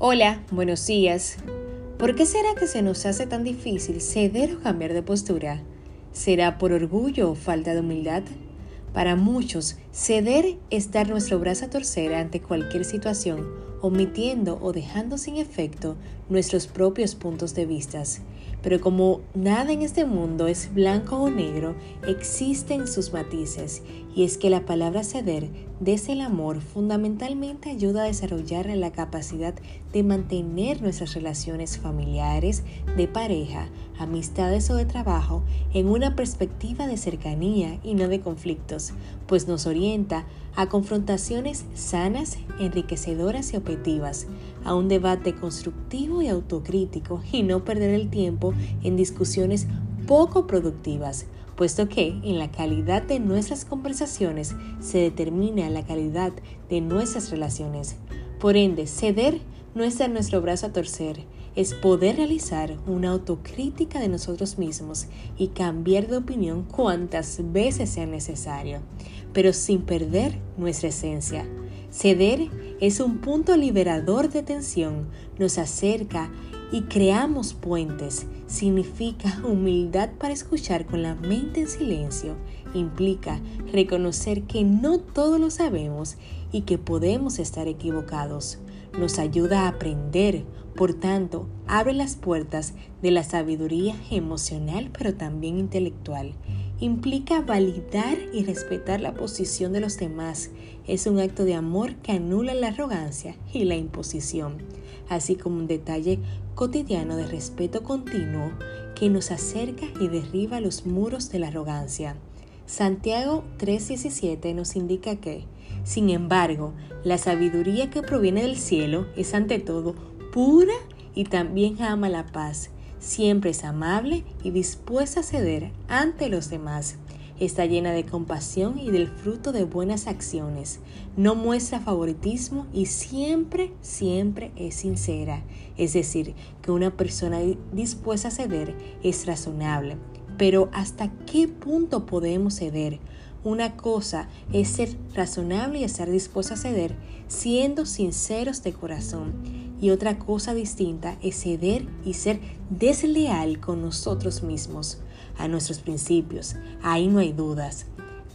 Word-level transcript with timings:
Hola, 0.00 0.44
buenos 0.52 0.86
días. 0.86 1.38
¿Por 1.98 2.14
qué 2.14 2.24
será 2.24 2.54
que 2.54 2.68
se 2.68 2.82
nos 2.82 3.04
hace 3.04 3.26
tan 3.26 3.42
difícil 3.42 4.00
ceder 4.00 4.54
o 4.54 4.60
cambiar 4.60 4.92
de 4.92 5.02
postura? 5.02 5.60
¿Será 6.12 6.56
por 6.56 6.70
orgullo 6.70 7.32
o 7.32 7.34
falta 7.34 7.74
de 7.74 7.80
humildad? 7.80 8.22
Para 8.94 9.16
muchos, 9.16 9.76
ceder 9.90 10.56
es 10.70 10.92
dar 10.92 11.08
nuestro 11.08 11.40
brazo 11.40 11.64
a 11.64 11.70
torcer 11.70 12.14
ante 12.14 12.40
cualquier 12.40 12.84
situación, 12.84 13.48
omitiendo 13.80 14.60
o 14.62 14.72
dejando 14.72 15.18
sin 15.18 15.36
efecto 15.36 15.96
nuestros 16.28 16.68
propios 16.68 17.16
puntos 17.16 17.56
de 17.56 17.66
vista. 17.66 18.04
Pero 18.62 18.80
como 18.80 19.20
nada 19.34 19.72
en 19.72 19.82
este 19.82 20.04
mundo 20.04 20.46
es 20.46 20.74
blanco 20.74 21.16
o 21.16 21.30
negro, 21.30 21.74
existen 22.06 22.88
sus 22.88 23.12
matices, 23.12 23.82
y 24.14 24.24
es 24.24 24.36
que 24.36 24.50
la 24.50 24.66
palabra 24.66 25.04
ceder 25.04 25.48
desde 25.80 26.12
el 26.12 26.22
amor 26.22 26.60
fundamentalmente 26.60 27.70
ayuda 27.70 28.02
a 28.02 28.06
desarrollar 28.06 28.66
la 28.66 28.90
capacidad 28.90 29.54
de 29.92 30.02
mantener 30.02 30.82
nuestras 30.82 31.14
relaciones 31.14 31.78
familiares, 31.78 32.64
de 32.96 33.06
pareja, 33.06 33.68
amistades 33.98 34.70
o 34.70 34.74
de 34.74 34.86
trabajo 34.86 35.44
en 35.72 35.88
una 35.88 36.16
perspectiva 36.16 36.86
de 36.88 36.96
cercanía 36.96 37.78
y 37.84 37.94
no 37.94 38.08
de 38.08 38.20
conflictos, 38.20 38.92
pues 39.26 39.46
nos 39.46 39.66
orienta 39.66 40.26
a 40.56 40.68
confrontaciones 40.68 41.64
sanas, 41.74 42.38
enriquecedoras 42.58 43.52
y 43.52 43.56
objetivas, 43.56 44.26
a 44.64 44.74
un 44.74 44.88
debate 44.88 45.36
constructivo 45.36 46.22
y 46.22 46.28
autocrítico 46.28 47.22
y 47.30 47.44
no 47.44 47.64
perder 47.64 47.94
el 47.94 48.10
tiempo 48.10 48.47
en 48.82 48.96
discusiones 48.96 49.66
poco 50.06 50.46
productivas, 50.46 51.26
puesto 51.56 51.88
que 51.88 52.08
en 52.22 52.38
la 52.38 52.50
calidad 52.50 53.02
de 53.02 53.18
nuestras 53.18 53.64
conversaciones 53.64 54.54
se 54.80 54.98
determina 54.98 55.68
la 55.70 55.84
calidad 55.84 56.32
de 56.68 56.80
nuestras 56.80 57.30
relaciones. 57.30 57.96
Por 58.38 58.56
ende, 58.56 58.86
ceder 58.86 59.40
no 59.74 59.84
es 59.84 59.98
dar 59.98 60.10
nuestro 60.10 60.40
brazo 60.40 60.66
a 60.66 60.72
torcer, 60.72 61.24
es 61.56 61.74
poder 61.74 62.16
realizar 62.16 62.76
una 62.86 63.10
autocrítica 63.10 63.98
de 63.98 64.08
nosotros 64.08 64.58
mismos 64.58 65.06
y 65.36 65.48
cambiar 65.48 66.06
de 66.06 66.18
opinión 66.18 66.62
cuantas 66.62 67.40
veces 67.52 67.90
sea 67.90 68.06
necesario, 68.06 68.80
pero 69.32 69.52
sin 69.52 69.82
perder 69.82 70.38
nuestra 70.56 70.90
esencia. 70.90 71.46
Ceder 71.90 72.48
es 72.80 73.00
un 73.00 73.18
punto 73.18 73.56
liberador 73.56 74.30
de 74.30 74.44
tensión, 74.44 75.08
nos 75.38 75.58
acerca 75.58 76.30
y 76.70 76.82
creamos 76.82 77.54
puentes. 77.54 78.26
Significa 78.46 79.40
humildad 79.44 80.10
para 80.18 80.34
escuchar 80.34 80.86
con 80.86 81.02
la 81.02 81.14
mente 81.14 81.60
en 81.60 81.68
silencio. 81.68 82.36
Implica 82.74 83.40
reconocer 83.72 84.42
que 84.42 84.64
no 84.64 84.98
todo 84.98 85.38
lo 85.38 85.50
sabemos 85.50 86.16
y 86.52 86.62
que 86.62 86.78
podemos 86.78 87.38
estar 87.38 87.68
equivocados. 87.68 88.58
Nos 88.98 89.18
ayuda 89.18 89.62
a 89.62 89.68
aprender, 89.68 90.44
por 90.74 90.94
tanto, 90.94 91.46
abre 91.66 91.92
las 91.92 92.16
puertas 92.16 92.74
de 93.02 93.10
la 93.10 93.22
sabiduría 93.22 93.94
emocional 94.10 94.90
pero 94.96 95.14
también 95.14 95.58
intelectual 95.58 96.34
implica 96.80 97.40
validar 97.40 98.18
y 98.32 98.44
respetar 98.44 99.00
la 99.00 99.14
posición 99.14 99.72
de 99.72 99.80
los 99.80 99.96
demás. 99.96 100.50
Es 100.86 101.06
un 101.06 101.18
acto 101.18 101.44
de 101.44 101.54
amor 101.54 101.96
que 101.96 102.12
anula 102.12 102.54
la 102.54 102.68
arrogancia 102.68 103.36
y 103.52 103.64
la 103.64 103.74
imposición, 103.74 104.58
así 105.08 105.34
como 105.34 105.56
un 105.56 105.66
detalle 105.66 106.20
cotidiano 106.54 107.16
de 107.16 107.26
respeto 107.26 107.82
continuo 107.82 108.52
que 108.94 109.10
nos 109.10 109.30
acerca 109.30 109.86
y 110.00 110.08
derriba 110.08 110.60
los 110.60 110.86
muros 110.86 111.30
de 111.30 111.40
la 111.40 111.48
arrogancia. 111.48 112.16
Santiago 112.66 113.44
3:17 113.58 114.54
nos 114.54 114.76
indica 114.76 115.16
que, 115.16 115.44
sin 115.84 116.10
embargo, 116.10 116.74
la 117.02 117.18
sabiduría 117.18 117.90
que 117.90 118.02
proviene 118.02 118.42
del 118.42 118.56
cielo 118.56 119.06
es 119.16 119.34
ante 119.34 119.58
todo 119.58 119.94
pura 120.32 120.74
y 121.14 121.24
también 121.24 121.82
ama 121.82 122.08
la 122.08 122.26
paz 122.26 122.70
Siempre 123.00 123.50
es 123.50 123.64
amable 123.64 124.24
y 124.42 124.50
dispuesta 124.50 125.20
a 125.20 125.22
ceder 125.22 125.70
ante 125.88 126.28
los 126.28 126.50
demás. 126.50 126.96
Está 127.38 127.66
llena 127.66 127.92
de 127.92 128.04
compasión 128.04 128.80
y 128.80 128.90
del 128.90 129.06
fruto 129.06 129.52
de 129.52 129.62
buenas 129.62 130.08
acciones. 130.08 130.80
No 131.16 131.36
muestra 131.36 131.78
favoritismo 131.78 132.66
y 132.72 132.86
siempre, 132.86 133.72
siempre 133.80 134.50
es 134.56 134.74
sincera. 134.74 135.44
Es 135.76 135.92
decir, 135.92 136.34
que 136.62 136.72
una 136.72 136.96
persona 136.96 137.38
dispuesta 137.72 138.28
a 138.28 138.32
ceder 138.32 138.74
es 139.04 139.26
razonable. 139.26 139.96
Pero 140.36 140.68
¿hasta 140.72 141.12
qué 141.26 141.46
punto 141.46 142.06
podemos 142.06 142.56
ceder? 142.56 142.98
Una 143.44 143.76
cosa 143.76 144.28
es 144.52 144.68
ser 144.68 144.96
razonable 145.14 145.78
y 145.78 145.84
estar 145.84 146.10
dispuesto 146.10 146.54
a 146.54 146.56
ceder 146.56 146.96
siendo 147.28 147.86
sinceros 147.86 148.62
de 148.62 148.72
corazón. 148.72 149.34
Y 149.80 149.90
otra 149.90 150.18
cosa 150.18 150.54
distinta 150.54 151.18
es 151.22 151.42
ceder 151.42 151.86
y 152.04 152.14
ser 152.14 152.40
desleal 152.70 153.60
con 153.60 153.82
nosotros 153.82 154.42
mismos, 154.42 154.98
a 155.36 155.48
nuestros 155.48 155.78
principios. 155.80 156.56
Ahí 156.82 157.06
no 157.06 157.20
hay 157.20 157.32
dudas. 157.32 157.86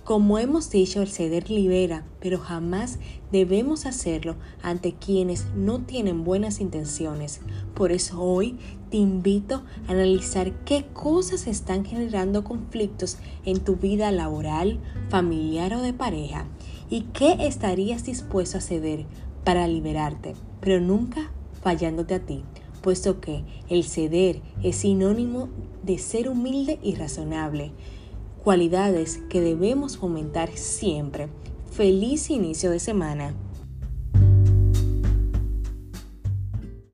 Como 0.04 0.38
hemos 0.38 0.70
dicho, 0.70 1.02
el 1.02 1.08
ceder 1.08 1.50
libera, 1.50 2.06
pero 2.20 2.38
jamás 2.38 3.00
debemos 3.32 3.86
hacerlo 3.86 4.36
ante 4.62 4.96
quienes 4.96 5.46
no 5.56 5.80
tienen 5.80 6.26
buenas 6.26 6.60
intenciones. 6.60 7.40
Por 7.74 7.94
eso 7.94 8.22
hoy 8.22 8.58
te 8.92 8.98
invito 8.98 9.64
a 9.88 9.92
analizar 9.92 10.52
qué 10.66 10.86
cosas 10.92 11.48
están 11.48 11.86
generando 11.86 12.44
conflictos 12.44 13.18
en 13.46 13.62
tu 13.62 13.78
vida 13.78 14.12
laboral, 14.12 14.82
familiar 15.10 15.74
o 15.74 15.82
de 15.82 15.94
pareja 15.94 16.48
y 16.90 17.04
qué 17.14 17.38
estarías 17.40 18.04
dispuesto 18.04 18.58
a 18.58 18.62
ceder 18.62 19.06
para 19.44 19.68
liberarte, 19.68 20.36
pero 20.60 20.80
nunca 20.80 21.32
fallándote 21.62 22.16
a 22.16 22.20
ti 22.20 22.44
puesto 22.84 23.22
que 23.22 23.46
el 23.70 23.86
ceder 23.86 24.42
es 24.62 24.76
sinónimo 24.76 25.50
de 25.82 25.98
ser 25.98 26.30
humilde 26.30 26.78
y 26.84 26.96
razonable 26.96 27.72
cualidades 28.44 29.22
que 29.30 29.40
debemos 29.40 29.98
fomentar 29.98 30.52
siempre. 30.52 31.30
Feliz 31.72 32.30
inicio 32.30 32.70
de 32.72 32.80
semana. 32.80 33.34